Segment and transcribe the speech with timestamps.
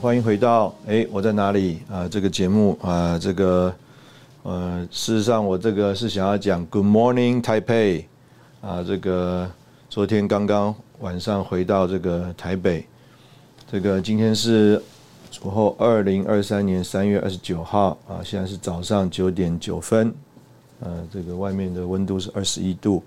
[0.00, 2.08] 欢迎回到哎，我在哪里啊？
[2.08, 3.74] 这个节目啊，这个
[4.42, 8.04] 呃，事实上我这个是想要讲 Good Morning Taipei
[8.62, 9.46] 啊，这个
[9.90, 12.86] 昨天刚刚晚上回到这个台北，
[13.70, 14.82] 这个今天是
[15.42, 20.10] 午后二零二三年三月二十九号啊，现在是早上九点九分，
[20.80, 23.02] 呃，这个外面的温度是二十一度，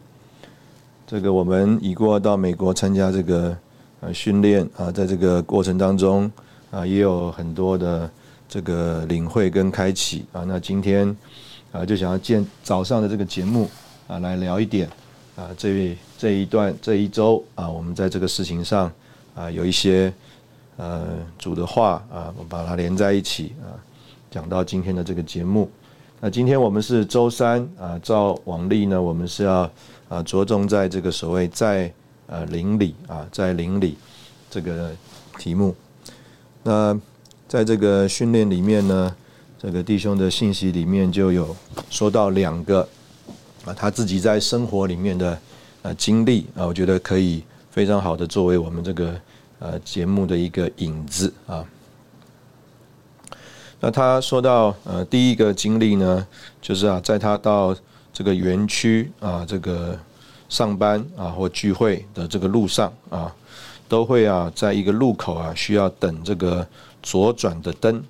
[1.08, 3.58] 这个我们已过到美国参加这个。
[4.06, 6.30] 呃，训练啊，在这个过程当中
[6.74, 8.10] 啊，也有很多的
[8.50, 10.44] 这个领会跟开启啊。
[10.48, 11.16] 那今天
[11.72, 13.70] 啊，就想要见早上的这个节目
[14.08, 14.90] 啊，来聊一点
[15.36, 18.92] 啊，这这一段这一周啊，我们在这个事情上
[19.36, 20.12] 啊，有一些
[20.78, 21.06] 呃
[21.38, 23.78] 主的话啊，我把它连在一起啊，
[24.32, 25.70] 讲到今天的这个节目。
[26.20, 29.70] 那今天我们是周三啊，照往例呢，我们是要
[30.10, 31.94] 啊着重在这个所谓在。
[32.26, 33.98] 呃，邻里啊，在邻里
[34.50, 34.92] 这个
[35.38, 35.76] 题目，
[36.64, 37.00] 那
[37.48, 39.16] 在这个训练里面呢，
[39.60, 41.56] 这个弟兄的信息里面就有
[41.90, 42.88] 说到两个
[43.66, 45.38] 啊，他自己在生活里面的
[45.82, 49.14] 呃经历啊，我觉得可以非常好的作为我们这个
[49.60, 51.64] 呃节目的一个引子啊。
[53.80, 56.28] 那他说到呃第一个经历呢，
[56.62, 57.76] 就是啊，在他到
[58.12, 59.98] 这个园区啊，这个。
[60.50, 63.34] 上班啊，或聚会的这个路上啊，
[63.88, 66.68] 都会啊，在一个路口啊，需要等这个
[67.02, 68.04] 左转的灯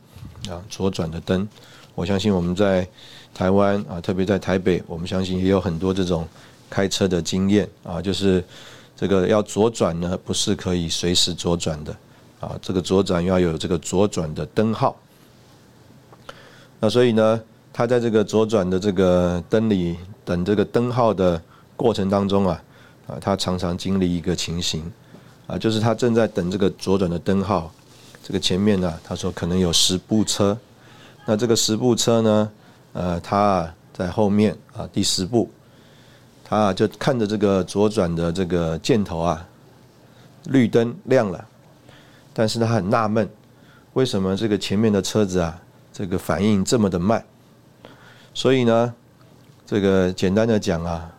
[0.50, 1.47] 啊，左转的灯。
[1.95, 2.88] 我相信我们在
[3.34, 6.28] 台湾啊，特别在台北，我们相信也有很多这种
[6.69, 8.44] 开车的经验啊，就是
[8.95, 11.95] 这个要左转呢，不是可以随时左转的
[12.39, 14.95] 啊，这个左转要有这个左转的灯号。
[16.79, 17.41] 那所以呢，
[17.72, 21.41] 他在这个左转的这个灯里等这个灯号的。
[21.75, 22.63] 过程当中啊，
[23.07, 24.89] 啊，他常常经历一个情形，
[25.47, 27.71] 啊，就是他正在等这个左转的灯号，
[28.23, 30.57] 这个前面呢，他说可能有十部车，
[31.25, 32.51] 那这个十部车呢，
[32.93, 35.49] 呃，他在后面啊，第十部，
[36.43, 39.45] 他就看着这个左转的这个箭头啊，
[40.45, 41.45] 绿灯亮了，
[42.33, 43.29] 但是他很纳闷，
[43.93, 45.59] 为什么这个前面的车子啊，
[45.91, 47.23] 这个反应这么的慢？
[48.33, 48.93] 所以呢，
[49.65, 51.09] 这个简单的讲啊。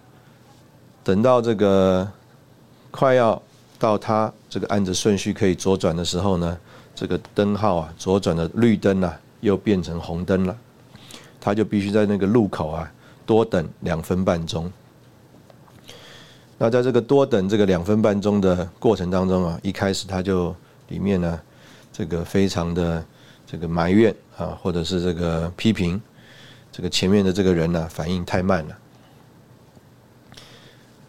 [1.04, 2.10] 等到这个
[2.90, 3.42] 快要
[3.78, 6.58] 到他这个按着顺序可以左转的时候呢，
[6.94, 10.56] 这个灯号啊，左转的绿灯啊，又变成红灯了，
[11.40, 12.90] 他就必须在那个路口啊
[13.26, 14.72] 多等两分半钟。
[16.56, 20.54] 那在这个多等这个两分半钟的过程当中啊，一开始他就
[20.88, 21.40] 里面呢，
[21.92, 23.04] 这个非常的
[23.44, 26.00] 这个埋怨啊，或者是这个批评，
[26.70, 28.78] 这个前面的这个人呢反应太慢了。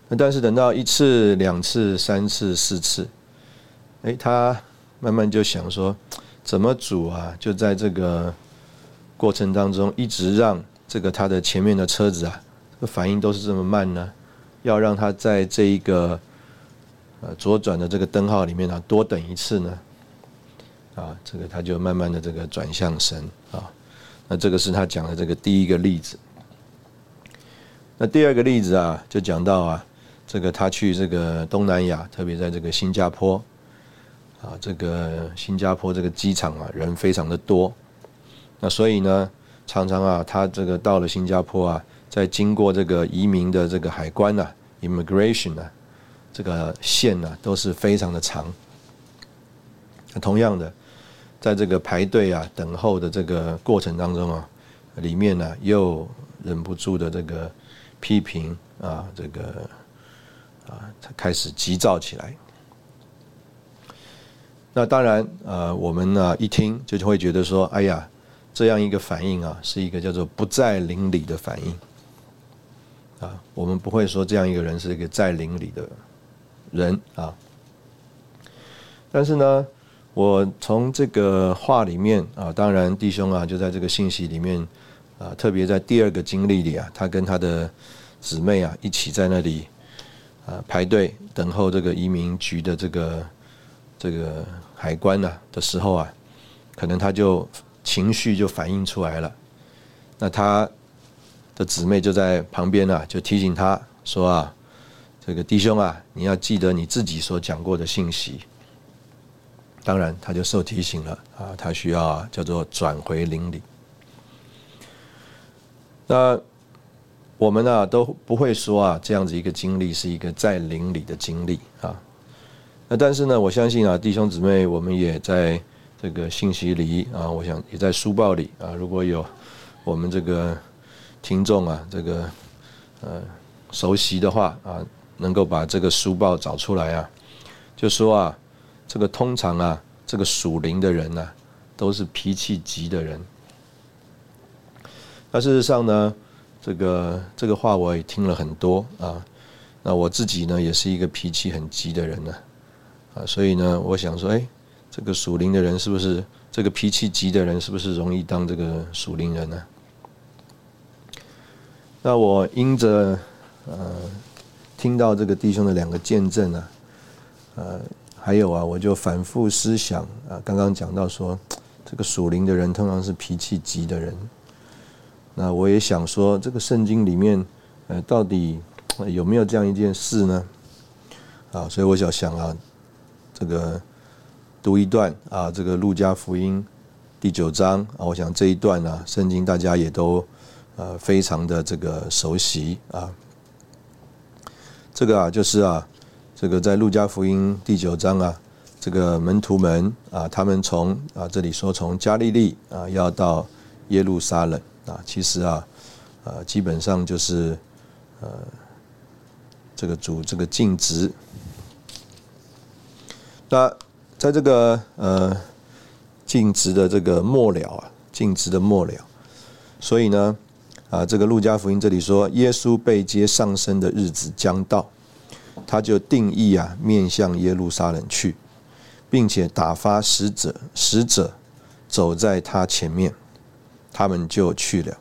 [0.08, 3.08] 那但是等到一次、两次、三次、四次，
[4.04, 4.56] 哎，他
[5.00, 5.96] 慢慢就想说，
[6.44, 7.36] 怎么煮啊？
[7.40, 8.32] 就在这个
[9.18, 12.40] 过程当中，一直让这个他的前面的车子啊，
[12.82, 14.12] 反应都是这么慢呢？
[14.62, 16.20] 要让他在这一个
[17.22, 19.80] 呃左转的这个灯号里面啊，多等一次呢？
[20.94, 23.68] 啊，这个他就慢慢的这个转向神啊。
[24.28, 26.16] 那这个是他讲的这个第一个例子。
[27.98, 29.84] 那第二个例子啊，就讲到啊。
[30.28, 33.42] 这个他去这个东南亚，特别在这个新加坡，
[34.42, 37.72] 啊，这个新加坡这个机场啊，人非常的多。
[38.60, 39.30] 那所以呢，
[39.68, 44.48] 常常啊，他这个到了新加坡啊，在经过这个移民的这个海关呐
[44.82, 45.72] ，immigration 啊，
[46.34, 48.52] 这个线呢，都是非常的长。
[50.20, 50.74] 同样的，
[51.40, 54.50] 在这个排队啊、等候的这个过程当中啊，
[54.96, 56.08] 里面呢，又
[56.44, 57.52] 忍不住的这个
[58.00, 59.70] 批评啊，这个。
[60.68, 62.36] 啊，才开始急躁起来。
[64.74, 68.06] 那当然，呃，我们呢一听就会觉得说，哎呀，
[68.54, 71.72] 这样一个反应啊，是一个叫做不在灵里的反应
[73.22, 73.42] 啊。
[73.54, 75.88] 我们不会说这样一个人是一个在灵里的
[76.72, 77.34] 人啊。
[79.12, 79.66] 但是呢，
[80.14, 84.60] 我从这个话里面啊，当然弟兄啊，就在这个信息里面
[85.18, 87.72] 啊，特别在第二个经历里啊，他跟他的
[88.20, 89.68] 姊妹啊一起在那里
[90.46, 93.26] 啊排队等候这个移民局的这个
[93.98, 94.46] 这个
[94.76, 96.14] 海关呢的时候啊，
[96.76, 97.48] 可能他就
[97.84, 99.34] 情绪就反映出来了。
[100.18, 100.70] 那他
[101.56, 104.54] 的姊妹就在旁边啊，就提醒他说啊，
[105.26, 108.42] 这个弟兄啊，你要记得你自己所讲过的信息。
[109.84, 113.62] 当然，他就受提醒了啊，他需要叫做转回邻里。
[116.08, 116.40] 那
[117.46, 121.96] 我们呢都不会说啊，这样子一个经历是一个在灵里的经历啊。
[122.88, 125.62] 那但是呢，我相信啊，弟兄姊妹，我们也在
[126.02, 129.24] 这个信息里啊，我想也在书报里啊，如果有
[129.84, 130.58] 我们这个
[131.22, 132.28] 听众啊，这个
[133.02, 133.22] 呃
[133.70, 134.84] 熟悉的话啊，
[135.18, 137.08] 能够把这个书报找出来啊，
[137.76, 138.36] 就说啊。
[138.88, 141.28] 这个通常啊，这个属灵的人呢，
[141.76, 143.20] 都是脾气急的人。
[145.32, 146.14] 那事实上呢，
[146.66, 149.24] 这个这个话我也听了很多啊。
[149.84, 152.34] 那我自己呢，也是一个脾气很急的人呢，
[153.14, 154.44] 啊，所以呢，我想说，哎，
[154.90, 159.62] 这个属灵的人是不是这个脾气急的人，是不是容易当这个属灵人呢？
[162.02, 163.20] 那我因着
[163.68, 163.78] 呃，
[164.76, 166.68] 听到这个弟兄的两个见证呢，
[167.58, 167.80] 呃。
[168.18, 171.38] 还有啊，我就反复思想啊，刚刚讲到说，
[171.86, 174.18] 这个属灵的人通常是脾气急的人。
[175.36, 177.46] 那我也想说，这个圣经里面，
[177.88, 178.60] 呃，到底
[179.08, 180.46] 有没有这样一件事呢？
[181.52, 182.58] 啊，所以我想想啊，
[183.34, 183.80] 这个
[184.64, 186.66] 读一段啊，这个路加福音
[187.20, 190.26] 第九章啊，我想这一段呢，圣经大家也都
[190.78, 193.12] 呃非常的这个熟悉啊。
[194.94, 195.88] 这个啊，就是啊。
[196.38, 198.38] 这个在路加福音第九章啊，
[198.78, 203.48] 这个门徒们啊，他们从啊这里说从加利利啊要到
[203.88, 205.68] 耶路撒冷啊，其实啊，
[206.24, 207.58] 呃基本上就是
[208.22, 208.30] 呃
[209.76, 211.12] 这个主这个尽职。
[213.50, 213.72] 那
[214.18, 215.36] 在这个呃
[216.26, 218.94] 尽职的这个末了啊，尽职的末了，
[219.80, 220.38] 所以呢
[220.90, 224.90] 啊这个路加福音这里说耶稣被接上升的日子将到。
[225.66, 228.36] 他就定义啊，面向耶路撒冷去，
[229.10, 231.34] 并且打发使者，使者
[231.88, 233.16] 走在他前面，
[233.98, 234.98] 他们就去了，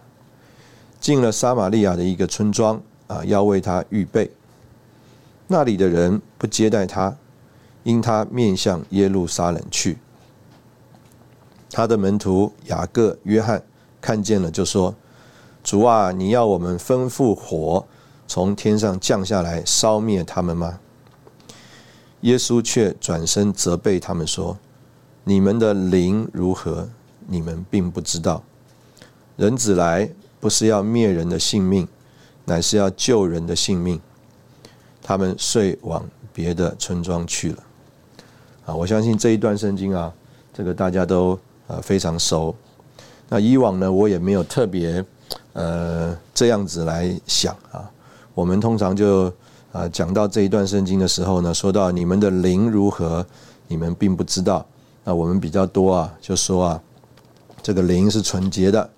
[1.00, 4.31] 进了撒玛利亚的一个村庄啊，要为他预备。
[5.49, 7.17] 那里的人不接待他，
[7.82, 9.99] 因他面向耶路撒冷去。
[11.73, 13.61] 他的门徒雅各、约翰
[14.00, 14.94] 看见了，就说
[15.64, 17.85] ：“主啊，你要我们吩咐火。”
[18.29, 20.79] 从天上降下来烧灭他们吗？
[22.20, 24.56] 耶稣却转身责备他们说
[25.25, 26.88] ：“你们的灵如何？
[27.26, 28.43] 你们并不知道。
[29.37, 30.09] 人子来
[30.41, 31.87] 不是要灭人的性命，
[32.45, 34.01] 乃是要救人的性命。”
[35.07, 36.03] 他们遂往
[36.33, 37.59] 别的村庄去了。
[38.65, 40.11] 啊，我相信这一段圣经啊，
[40.53, 42.55] 这个大家都呃非常熟。
[43.29, 45.05] 那以往呢，我也没有特别
[45.53, 47.91] 呃这样子来想啊。
[48.35, 49.31] 我们通常就
[49.73, 53.27] 啊讲到这一段圣经的时候呢，说到你们的灵如何，
[53.69, 54.65] 你们并不知道。
[55.05, 56.82] 那我们比较多啊，就说啊，
[57.63, 58.89] 这个灵是纯洁的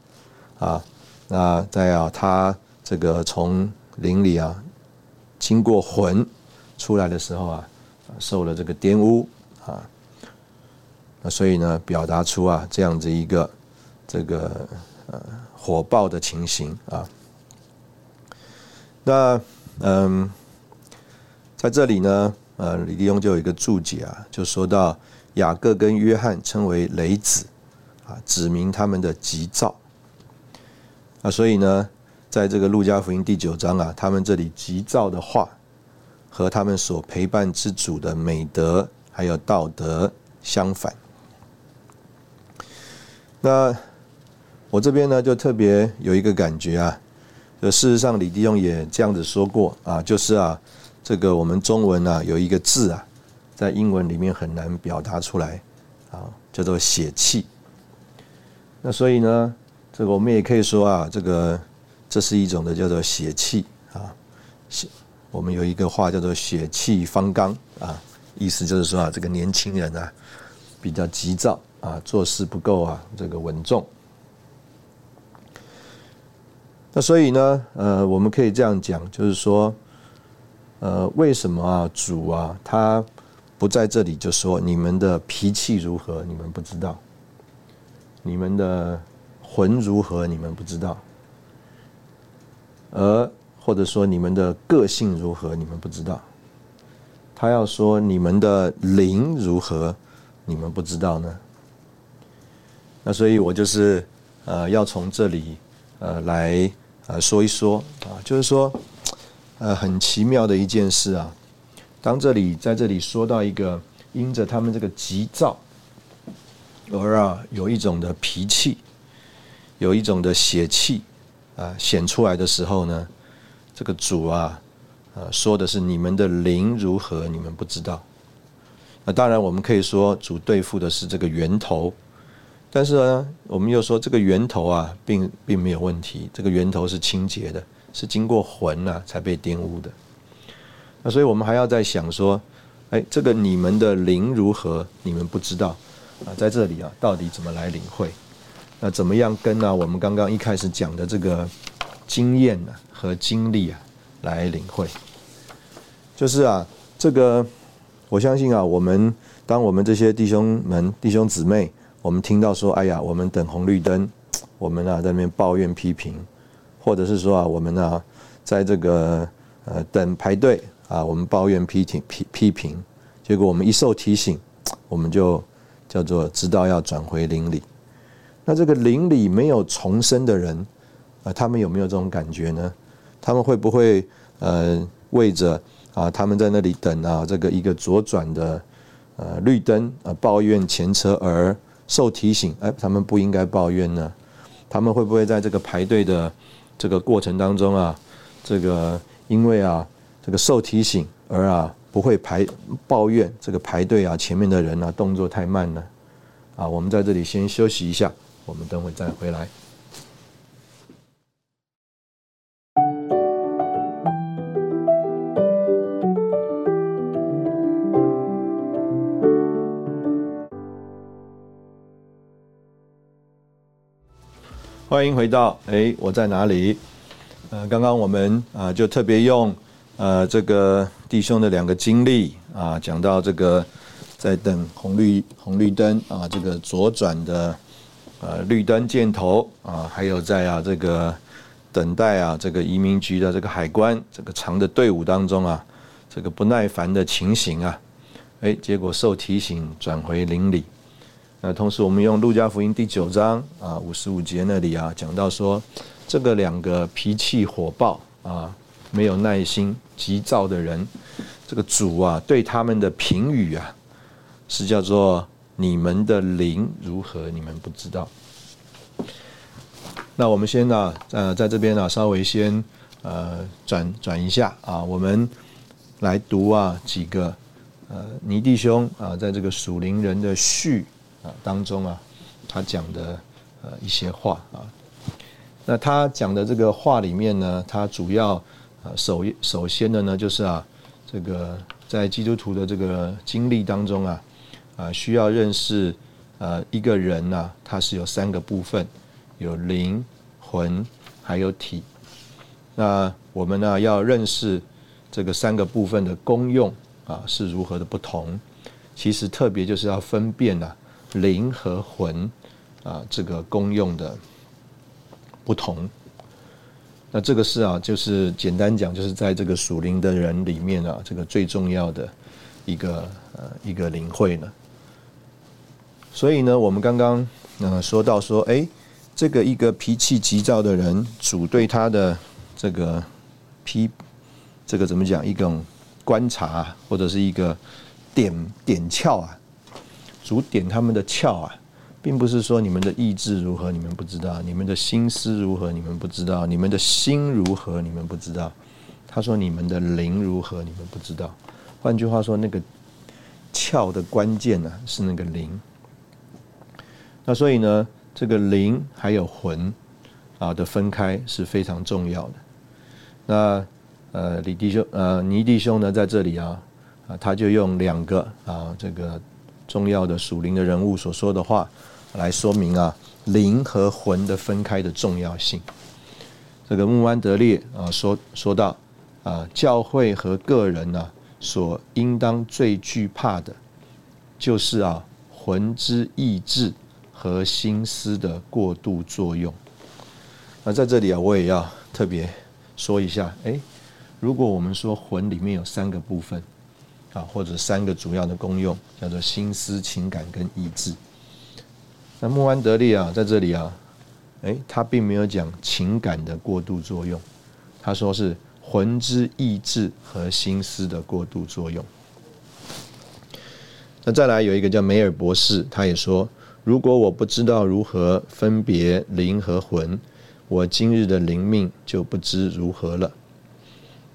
[0.58, 0.82] 啊。
[1.28, 4.62] 那在啊，他这个从灵里啊
[5.38, 6.24] 经过魂
[6.78, 7.68] 出来的时候啊，
[8.18, 9.28] 受了这个玷污
[9.64, 9.82] 啊。
[11.22, 13.50] 那所以呢，表达出啊这样子一个
[14.06, 14.68] 这个
[15.06, 15.20] 呃
[15.56, 17.08] 火爆的情形啊。
[19.02, 19.40] 那
[19.80, 20.30] 嗯，
[21.56, 24.96] 在这里呢，呃，李立庸就有一个注解啊，就说到
[25.34, 27.46] 雅各跟约翰称为雷子
[28.06, 29.74] 啊，指明他们的急躁
[31.26, 31.88] 啊，所以呢，
[32.30, 35.48] 在这个路加福音第九章啊，他们这里急躁的话
[36.30, 40.94] 和他们所陪伴之主的美德还有道德相反。
[43.40, 43.76] 那
[44.70, 46.96] 我这边呢，就特别有一个感觉啊。
[47.62, 50.56] 事实上，李弟兄也这样子说过啊，就是啊，
[51.02, 53.04] 这个我们中文啊有一个字啊，
[53.52, 55.60] 在英文里面很难表达出来
[56.12, 57.46] 啊，叫做血气。
[58.80, 59.52] 那所以呢，
[59.96, 61.58] 这个我们也可以说啊，这个
[62.06, 64.14] 这是一种的叫做血气啊。
[64.68, 64.86] 血，
[65.30, 67.98] 我们有一个话叫做血气方刚啊，
[68.34, 70.12] 意思就是说啊，这个年轻人啊
[70.82, 73.86] 比较急躁啊，做事不够啊这个稳重。
[76.92, 79.74] 那所以呢，呃，我们可以这样讲，就是说，
[80.80, 83.02] 呃，为什么啊，主啊，他
[83.56, 86.94] 不在这里就说你们的脾气如何，你们不知道；
[88.22, 89.00] 你们的
[89.56, 90.98] 魂如何，你们不知道；
[92.90, 96.20] 而或者说你们的个性如何，你们不知道。
[97.34, 99.96] 他要说你们的灵如何，
[100.44, 101.38] 你们不知道呢？
[103.02, 104.06] 那所以我就是
[104.44, 105.56] 呃，要从这里
[106.00, 106.70] 呃来
[107.06, 108.70] 呃说一说啊，就是说
[109.58, 111.32] 呃很奇妙的一件事啊。
[112.02, 113.80] 当这里在这里说到一个
[114.12, 115.58] 因着他们这个急躁
[116.92, 118.76] 而啊有一种的脾气，
[119.78, 121.02] 有一种的血气
[121.56, 123.06] 啊显出来的时候呢，
[123.74, 124.60] 这个主啊，
[125.14, 128.02] 呃说的是你们的灵如何，你们不知道。
[129.04, 131.92] 那当然我们可以说主对付的是这个源头，
[132.70, 139.90] 但是呢，我们又说这个源头啊并并没有问题，这个源头是清洁的，是经过魂啊才被玷污的。
[141.02, 142.40] 那所以我们还要在想说，
[142.90, 144.84] 哎，这个你们的灵如何？
[145.04, 145.76] 你们不知道
[146.24, 148.10] 啊，在这里啊，到底怎么来领会？
[148.80, 151.48] 那怎么样跟啊我们刚刚一开始讲的这个
[152.06, 153.80] 经验呢和经历啊
[154.22, 154.86] 来领会？
[156.16, 156.66] 就是啊，
[156.98, 157.44] 这个
[158.08, 159.14] 我相信啊，我们
[159.44, 164.08] 当我们这些弟兄们、弟兄姊妹，我们听到说，哎呀，我们等红绿灯，
[164.58, 166.14] 我们啊在那边抱怨批评，
[166.80, 168.02] 或者是说啊，我们啊
[168.44, 169.28] 在这个
[169.64, 170.62] 呃等排队。
[170.88, 172.80] 啊，我们抱怨、批评、批批评，
[173.20, 174.38] 结果我们一受提醒，
[174.88, 175.42] 我们就
[175.88, 177.60] 叫做知道要转回邻里。
[178.46, 180.66] 那这个邻里没有重生的人，
[181.24, 182.72] 啊，他们有没有这种感觉呢？
[183.20, 184.06] 他们会不会
[184.38, 185.60] 呃为着
[185.92, 188.62] 啊他们在那里等啊这个一个左转的
[189.16, 191.54] 呃绿灯啊抱怨前车而
[191.88, 192.54] 受提醒？
[192.60, 194.10] 哎，他们不应该抱怨呢？
[194.70, 196.32] 他们会不会在这个排队的
[196.78, 197.98] 这个过程当中啊，
[198.42, 198.98] 这个
[199.28, 199.86] 因为啊？
[200.22, 202.44] 这个受提醒而啊不会排
[202.88, 205.84] 抱怨这个排队啊前面的人啊动作太慢了
[206.56, 208.10] 啊我们在这里先休息一下，
[208.46, 209.46] 我们等会再回来。
[224.88, 226.78] 欢迎回到哎我在哪里？
[227.50, 229.54] 呃刚刚我们啊就特别用。
[229.98, 233.64] 呃，这个弟兄的两个经历啊，讲到这个
[234.18, 237.58] 在等红绿红绿灯啊，这个左转的
[238.20, 241.14] 呃绿灯箭头啊，还有在啊这个
[241.72, 245.64] 等待啊这个移民局的这个海关这个长的队伍当中啊，
[246.08, 247.78] 这个不耐烦的情形啊，
[248.40, 250.64] 哎，结果受提醒转回邻里。
[251.40, 255.62] 那同时我们用路加福音第九章啊五十五节那里啊讲到说，
[256.08, 258.54] 这个两个脾气火爆啊。
[258.92, 260.86] 没有耐心、急躁的人，
[261.46, 263.74] 这个主啊，对他们的评语啊，
[264.48, 268.08] 是叫做“你们的灵如何，你们不知道。”
[270.14, 272.62] 那我们先呢，呃，在这边呢，稍微先
[273.02, 275.28] 呃转转一下啊，我们
[276.00, 277.34] 来读啊几个
[277.88, 280.86] 呃尼弟兄啊，在这个属灵人的序
[281.22, 282.00] 啊当中啊，
[282.48, 283.18] 他讲的
[283.62, 284.62] 呃一些话啊。
[285.64, 288.42] 那他讲的这个话里面呢，他主要。
[288.94, 290.64] 首首先的呢，就是啊，
[291.10, 291.58] 这个
[291.88, 294.22] 在基督徒的这个经历当中啊，
[294.76, 295.94] 啊，需要认识
[296.38, 298.86] 呃一个人呢，他是有三个部分，
[299.38, 300.04] 有灵
[300.38, 300.86] 魂
[301.22, 301.82] 还有体。
[302.74, 304.60] 那我们呢要认识
[305.10, 306.72] 这个三个部分的功用
[307.06, 308.38] 啊是如何的不同。
[308.94, 310.76] 其实特别就是要分辨啊
[311.14, 312.30] 灵和魂
[312.82, 314.16] 啊这个功用的
[315.44, 315.88] 不同。
[317.10, 322.06] 那这个是啊，就是简单讲，就是在这个属灵的人里面啊，这个最重要的
[322.66, 324.52] 一个呃一个灵会呢。
[326.16, 328.66] 所以呢，我们刚刚呃说到说，哎，
[329.14, 332.16] 这个一个脾气急躁的人，主对他的
[332.56, 333.04] 这个
[333.64, 333.90] 批，
[334.66, 335.24] 这个怎么讲？
[335.26, 335.62] 一种
[336.06, 337.54] 观察或者是一个
[338.14, 338.32] 点
[338.64, 339.38] 点窍啊，
[340.24, 341.54] 主点他们的窍啊。
[342.00, 348.50] 并不是说你们的意志如何，你们不知道；你们的心思如何，你们不知道；你们的心如何，你们不知道。
[349.06, 351.34] 他说：“你们的灵如何，你们不知道。”
[351.82, 352.58] 换句话说，那个
[353.52, 355.60] 窍的关键呢，是那个灵。
[357.26, 359.70] 那所以呢，这个灵还有魂
[360.38, 362.32] 啊的分开是非常重要的。
[363.26, 363.66] 那
[364.12, 366.62] 呃，李弟兄呃，倪弟兄呢，在这里啊
[367.08, 369.20] 啊，他就用两个啊这个
[369.68, 371.68] 重要的属灵的人物所说的话。
[372.14, 375.60] 来说明啊，灵和魂的分开的重要性。
[376.66, 378.74] 这个穆安德烈啊说说到
[379.22, 383.54] 啊，教会和个人呢，所应当最惧怕的，
[384.38, 386.72] 就是啊魂之意志
[387.26, 389.52] 和心思的过度作用。
[390.62, 392.32] 那在这里啊，我也要特别
[392.76, 393.58] 说一下，哎，
[394.20, 396.40] 如果我们说魂里面有三个部分
[397.12, 400.94] 啊，或者三个主要的功用，叫做心思、情感跟意志。
[402.20, 403.72] 那穆安德利啊，在这里啊。
[404.42, 407.20] 哎，他并没有讲情感的过度作用，
[407.82, 411.84] 他说是魂之意志和心思的过度作用。
[414.04, 416.28] 那再来有一个叫梅尔博士，他也说，
[416.66, 419.96] 如果我不知道如何分别灵和魂，
[420.48, 423.08] 我今日的灵命就不知如何了。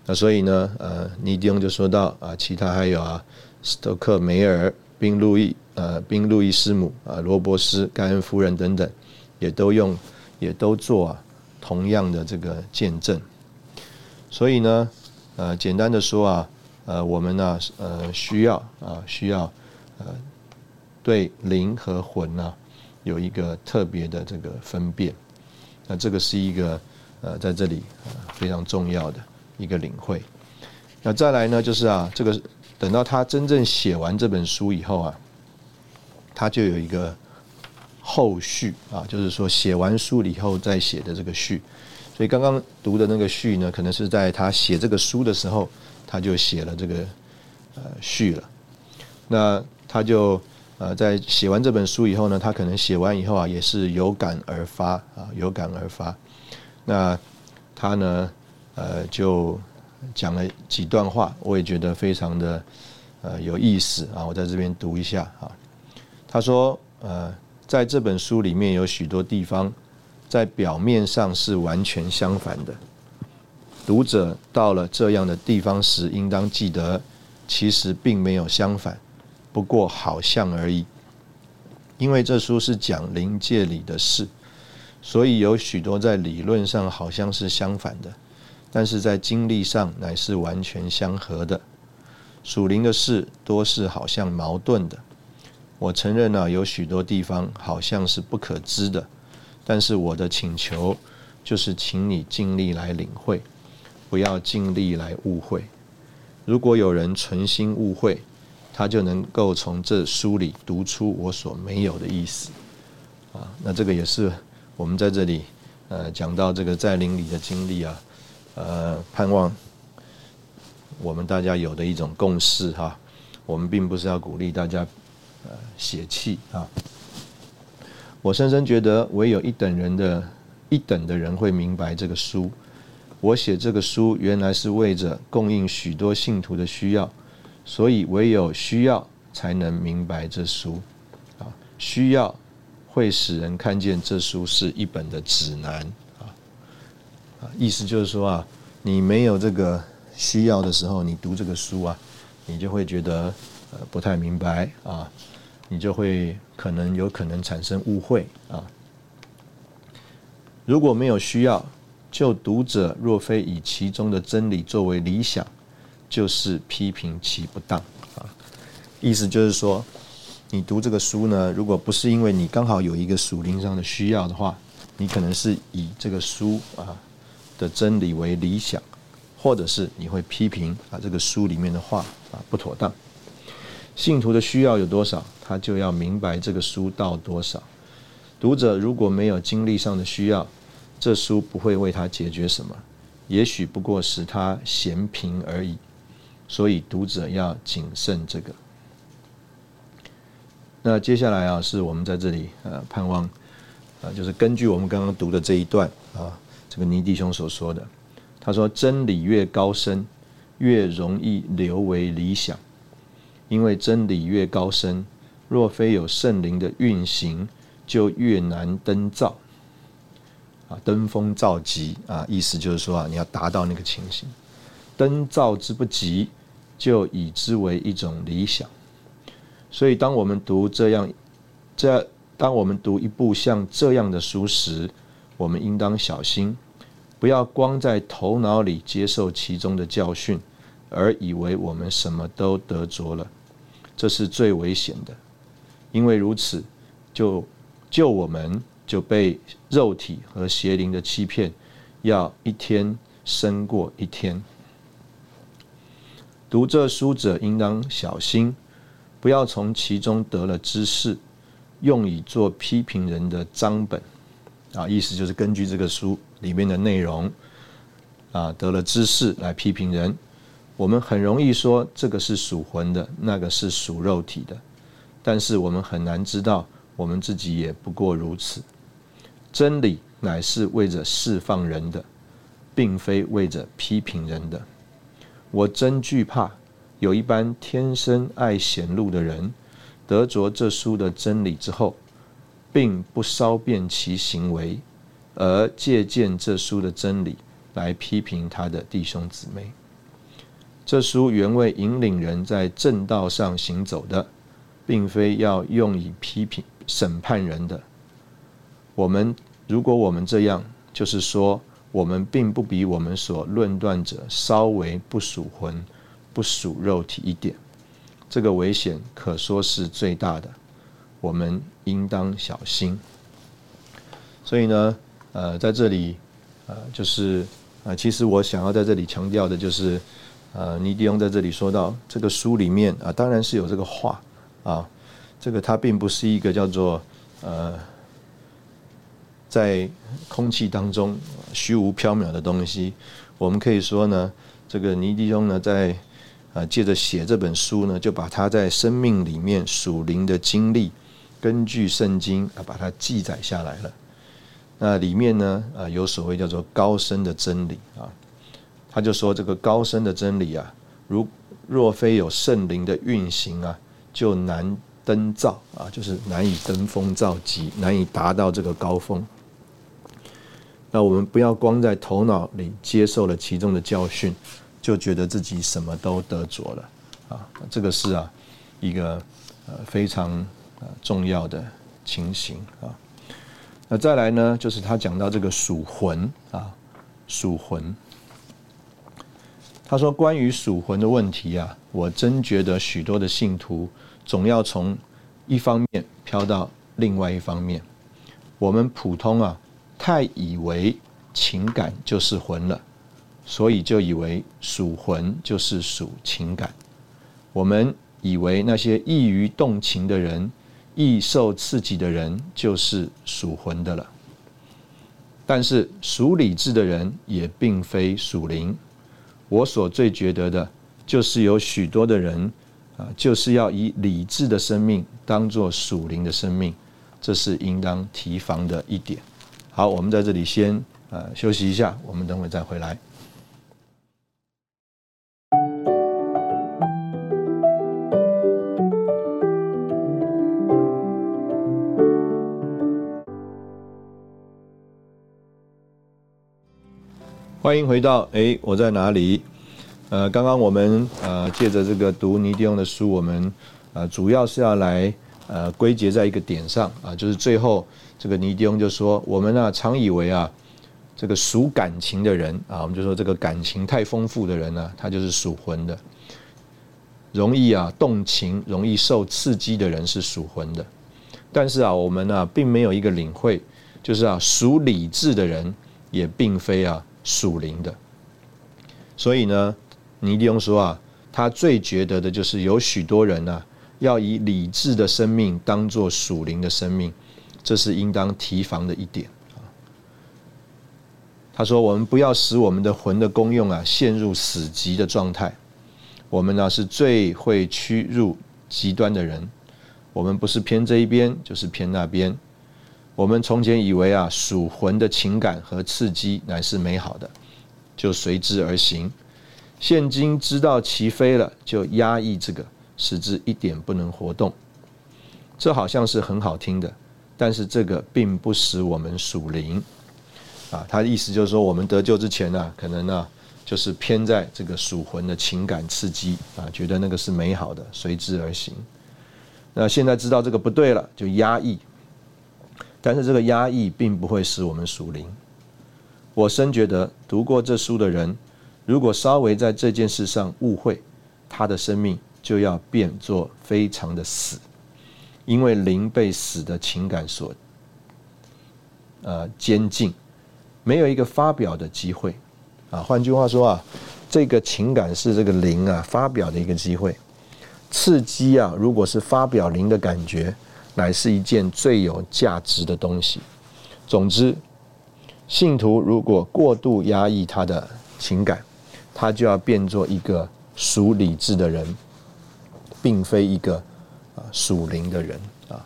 [0.06, 3.24] 那所以呢，呃，尼迪翁就说到啊，其他还有啊，
[3.64, 8.90] 斯托克梅尔、宾路易、呃，宾路易斯姆啊、罗伯斯、盖恩夫人等等，
[9.40, 9.98] 也都用。
[10.42, 11.24] 也都做啊
[11.62, 13.22] 同样的这个见证，
[14.32, 14.90] 所以呢，
[15.36, 16.50] 呃，简单的说啊，
[16.88, 19.42] 呃，我们呢，呃，需要啊，需要
[20.00, 20.08] 呃，
[21.04, 22.54] 对灵和魂呢
[23.04, 25.14] 有一个特别的这个分辨，
[25.88, 26.82] 那这个是一个
[27.22, 27.84] 呃，在这里
[28.34, 29.20] 非常重要的
[29.58, 30.22] 一个领会。
[31.02, 32.42] 那再来呢，就是啊，这个
[32.78, 35.20] 等到他真正写完这本书以后啊，
[36.34, 37.16] 他就有一个。
[38.04, 41.62] 后续啊，就是说写完书了以后再写的这个序，
[42.18, 45.70] 所以刚刚读的那个序呢，可能是在他写这个书的时候，
[46.08, 46.96] 他就写了这个
[47.76, 48.50] 呃序了。
[49.28, 50.42] 那他就
[50.82, 56.16] 呃在写完这本书以后呢，他可能写完以后啊，也是有感而发啊，有感而发。
[56.86, 57.18] 那
[57.76, 58.32] 他呢
[58.74, 59.60] 呃就
[60.16, 62.64] 讲了几段话，我也觉得非常的
[63.22, 65.46] 呃有意思啊，我在这边读一下啊。
[66.28, 67.32] 他说呃。
[67.68, 69.72] 在这本书里面有许多地方，
[70.28, 72.74] 在表面上是完全相反的。
[73.86, 77.02] 读者到了这样的地方时，应当记得，
[77.48, 79.00] 其实并没有相反，
[79.52, 80.86] 不过好像而已。
[81.98, 84.28] 因为这书是讲灵界里的事，
[85.02, 88.12] 所以有许多在理论上好像是相反的，
[88.72, 91.62] 但是在经历上乃是完全相合的。
[92.44, 94.98] 属灵的事多是好像矛盾的。
[95.78, 99.08] 我承认啊，有许多地方好像是不可知的，
[99.64, 100.98] 但是我的请求
[101.44, 103.42] 就是请你尽力来领会，
[104.10, 105.64] 不要尽力来误会。
[106.46, 108.22] 如果有人存心误会，
[108.82, 112.50] 他就能够从这书里读出我所没有的意思。
[113.32, 114.32] 啊，那这个也是
[114.76, 115.44] 我们在这里
[115.88, 118.02] 呃讲到这个在灵里的经历啊，
[118.56, 119.56] 呃，盼望
[121.00, 122.98] 我们大家有的一种共识哈。
[123.46, 124.80] 我们并不是要鼓励大家。
[125.44, 126.68] 呃，写气啊！
[128.22, 130.24] 我深深觉得，唯有一等人的
[130.70, 132.52] 一等的人会明白这个书。
[133.20, 137.12] 我写这个书，原来是为着供应许多信徒的需要，
[137.66, 140.82] 所以唯有需要才能明白这书。
[141.40, 141.48] 啊，
[141.78, 142.34] 需要
[142.88, 145.82] 会使人看见这书是一本的指南。
[146.20, 146.24] 啊
[147.42, 148.48] 啊，意思就是说啊，
[148.82, 149.84] 你没有这个
[150.16, 151.98] 需要的时候，你读这个书啊，
[152.46, 153.34] 你就会觉得
[153.72, 155.10] 呃不太明白啊。
[155.74, 158.62] 你就会可能有可能产生误会啊！
[160.66, 161.66] 如果没有需要，
[162.12, 165.48] 就读者若非以其中的真理作为理想，
[166.12, 167.80] 就是批评其不当
[168.16, 168.28] 啊！
[169.00, 169.84] 意思就是说，
[170.50, 174.56] 你读这个书呢，如果不是因为你刚好有一个属灵上的需要的话，
[174.98, 176.94] 你可能是以这个书啊
[177.58, 178.84] 的真理为理想，
[179.38, 182.92] 或者是你会批评啊这个书里面的话啊不妥当。
[183.96, 185.26] 信徒的需要有多少？
[185.48, 187.64] 他就要明白这个书到多少。
[188.38, 190.46] 读者如果没有经历上的需要，
[191.00, 192.76] 这书不会为他解决什么，
[193.30, 195.78] 也许不过使他嫌贫而已。
[196.52, 198.54] 所以读者要谨慎这个。
[200.82, 203.24] 那接下来啊，是我们在这里呃盼望
[204.02, 206.38] 啊，就是根据我们刚刚读的这一段啊，
[206.70, 207.88] 这个尼弟兄所说的，
[208.38, 210.06] 他说真理越高深，
[210.58, 212.60] 越容易留为理想，
[213.48, 215.06] 因为真理越高深。
[215.48, 217.48] 若非有圣灵的运行，
[217.88, 219.38] 就越难登造
[220.68, 224.28] 啊，登峰造极啊，意思就是说啊，你要达到那个情形，
[224.98, 226.30] 登造之不及，
[226.82, 228.68] 就以之为一种理想。
[229.70, 231.08] 所以，当我们读这样，
[231.78, 234.90] 这当我们读一部像这样的书时，
[235.38, 236.58] 我们应当小心，
[237.20, 240.40] 不要光在头脑里接受其中的教训，
[240.90, 243.28] 而以为我们什么都得着了，
[243.96, 245.16] 这是最危险的。
[245.92, 246.64] 因为如此，
[247.14, 247.46] 就
[247.92, 249.40] 就我们就被
[249.70, 251.54] 肉体和邪灵的欺骗，
[252.02, 254.44] 要一天胜过一天。
[256.52, 258.54] 读这书者应当小心，
[259.22, 261.18] 不要从其中得了知识，
[261.80, 264.02] 用以做批评人的章本。
[264.74, 267.32] 啊，意思就是根据这个书里面的内容，
[268.34, 270.14] 啊，得了知识来批评人。
[270.76, 274.58] 我们很容易说这个是属魂的，那个是属肉体的，
[275.24, 278.62] 但是我们很难知道，我们自己也不过如此。
[279.54, 282.04] 真理乃是为着释放人的，
[282.76, 284.62] 并非为着批评人的。
[285.52, 286.52] 我真惧怕
[287.00, 289.54] 有一般天生爱显露的人，
[290.08, 291.96] 得着这书的真理之后。
[292.74, 294.80] 并不稍变其行为，
[295.36, 297.36] 而借鉴这书的真理
[297.74, 299.74] 来批评他的弟兄姊妹。
[300.86, 304.26] 这书原为引领人在正道上行走的，
[304.86, 307.84] 并非要用以批评审判人的。
[308.96, 309.36] 我们
[309.68, 311.60] 如果我们这样，就是说
[311.92, 315.84] 我们并不比我们所论断者稍微不属魂、
[316.34, 317.56] 不属肉体一点。
[318.30, 320.50] 这个危险可说是最大的。
[321.20, 323.00] 我们应当小心。
[324.44, 324.98] 所以呢，
[325.34, 326.16] 呃，在这里，
[326.66, 327.46] 呃，就是
[327.84, 330.02] 啊，其实我想要在这里强调的，就是
[330.54, 334.20] 呃，尼迪翁在这里说到这个书里面啊，当然是有这个话
[334.64, 334.88] 啊，
[335.40, 337.02] 这个它并不是一个叫做
[337.42, 337.78] 呃，
[339.52, 339.90] 在
[340.30, 341.20] 空气当中
[341.52, 342.94] 虚无缥缈的东西。
[343.38, 344.32] 我们可以说呢，
[344.66, 345.94] 这个尼迪兄呢，在
[346.54, 350.90] 啊，借着写这本书呢，就把他在生命里面属灵的经历。
[351.42, 353.92] 根据圣经啊，把它记载下来了。
[354.80, 358.08] 那里面呢，啊，有所谓叫做高深的真理啊。
[358.90, 360.74] 他就说，这个高深的真理啊，
[361.10, 361.28] 如
[361.68, 363.78] 若非有圣灵的运行啊，
[364.14, 369.26] 就难登造啊，就是难以登峰造极，难以达到这个高峰。
[370.92, 374.36] 那我们不要光在头脑里接受了其中的教训，
[374.82, 376.90] 就觉得自己什么都得着了
[377.30, 377.48] 啊。
[377.70, 378.32] 这个是啊，
[378.80, 379.22] 一个
[379.68, 380.46] 呃非常。
[380.84, 381.64] 呃，重要的
[382.04, 382.90] 情形啊，
[383.88, 386.72] 那再来呢，就是他讲到这个属魂啊，
[387.28, 387.96] 属魂。
[389.86, 393.88] 他说，关于属魂的问题啊，我真觉得许多的信徒
[394.26, 394.98] 总要从
[395.46, 397.80] 一方面飘到另外一方面。
[398.58, 399.56] 我们普通啊，
[400.04, 400.98] 太以为
[401.32, 402.82] 情感就是魂了，
[403.46, 406.74] 所以就以为属魂就是属情感。
[407.54, 410.52] 我们以为那些易于动情的人。
[410.94, 414.06] 易受刺激的人就是属魂的了，
[415.46, 418.78] 但是属理智的人也并非属灵。
[419.48, 420.70] 我所最觉得的，
[421.08, 422.52] 就是有许多的人
[422.98, 426.74] 啊，就是要以理智的生命当做属灵的生命，
[427.22, 429.18] 这是应当提防的一点。
[429.74, 432.98] 好，我们在这里先呃休息一下，我们等会再回来。
[447.62, 449.42] 欢迎回到哎，我在哪里？
[450.10, 453.54] 呃，刚刚我们呃借着这个读尼迪翁的书，我们
[453.94, 455.14] 呃主要是要来
[455.52, 457.86] 呃归结在一个点上啊，就是最后
[458.18, 460.50] 这个尼迪翁就说，我们呢常以为啊，
[461.16, 465.98] 这个属感情的人啊，我们就说这个感情太丰富的人呢，他就是属魂的，
[467.34, 470.86] 容易啊动情、容易受刺激的人是属魂的，
[471.52, 473.62] 但是啊，我们呢并没有一个领会，
[474.02, 475.76] 就是啊属理智的人
[476.10, 477.06] 也并非啊。
[477.24, 477.94] 属灵的，
[479.16, 479.76] 所以呢，
[480.22, 481.00] 尼迪翁说啊，
[481.32, 483.64] 他最觉得的就是有许多人呢，
[484.02, 487.14] 要以理智的生命当做属灵的生命，
[487.62, 489.30] 这是应当提防的一点。
[491.54, 495.56] 他说，我们不要使我们的魂的功用啊陷入死寂的状态。
[496.32, 498.36] 我们呢是最会屈入
[498.68, 499.48] 极端的人，
[500.14, 502.36] 我们不是偏这一边，就是偏那边。
[503.16, 507.30] 我们从前以为啊，属魂的情感和刺激乃是美好的，
[507.96, 509.12] 就随之而行。
[509.80, 512.66] 现今知道其非了，就压抑这个，
[513.02, 514.54] 使之一点不能活动。
[515.58, 516.94] 这好像是很好听的，
[517.36, 519.82] 但是这个并不使我们属灵。
[520.70, 523.28] 啊，他的意思就是说，我们得救之前呢，可能呢，
[523.66, 528.74] 就是偏在这个属魂的情感刺激啊，觉得那个是美好的，随之而行。
[529.74, 531.80] 那现在知道这个不对了，就压抑。
[533.02, 535.26] 但是这个压抑并不会使我们属灵。
[536.34, 538.38] 我深觉得读过这书的人，
[538.86, 541.02] 如果稍微在这件事上误会，
[541.50, 544.60] 他的生命就要变作非常的死，
[545.46, 547.54] 因为灵被死的情感所
[549.24, 550.14] 呃监禁，
[550.84, 552.36] 没有一个发表的机会
[552.90, 553.00] 啊。
[553.00, 553.84] 换句话说啊，
[554.30, 557.16] 这个情感是这个灵啊发表的一个机会。
[557.92, 560.56] 刺激啊，如果是发表灵的感觉，
[560.96, 563.42] 乃是一件最有价值的东西。
[564.08, 564.56] 总之，
[565.48, 567.86] 信徒如果过度压抑他的
[568.18, 568.64] 情感，
[569.14, 571.86] 他就要变作一个属理智的人，
[573.02, 573.76] 并非一个
[574.36, 575.80] 啊属灵的人啊。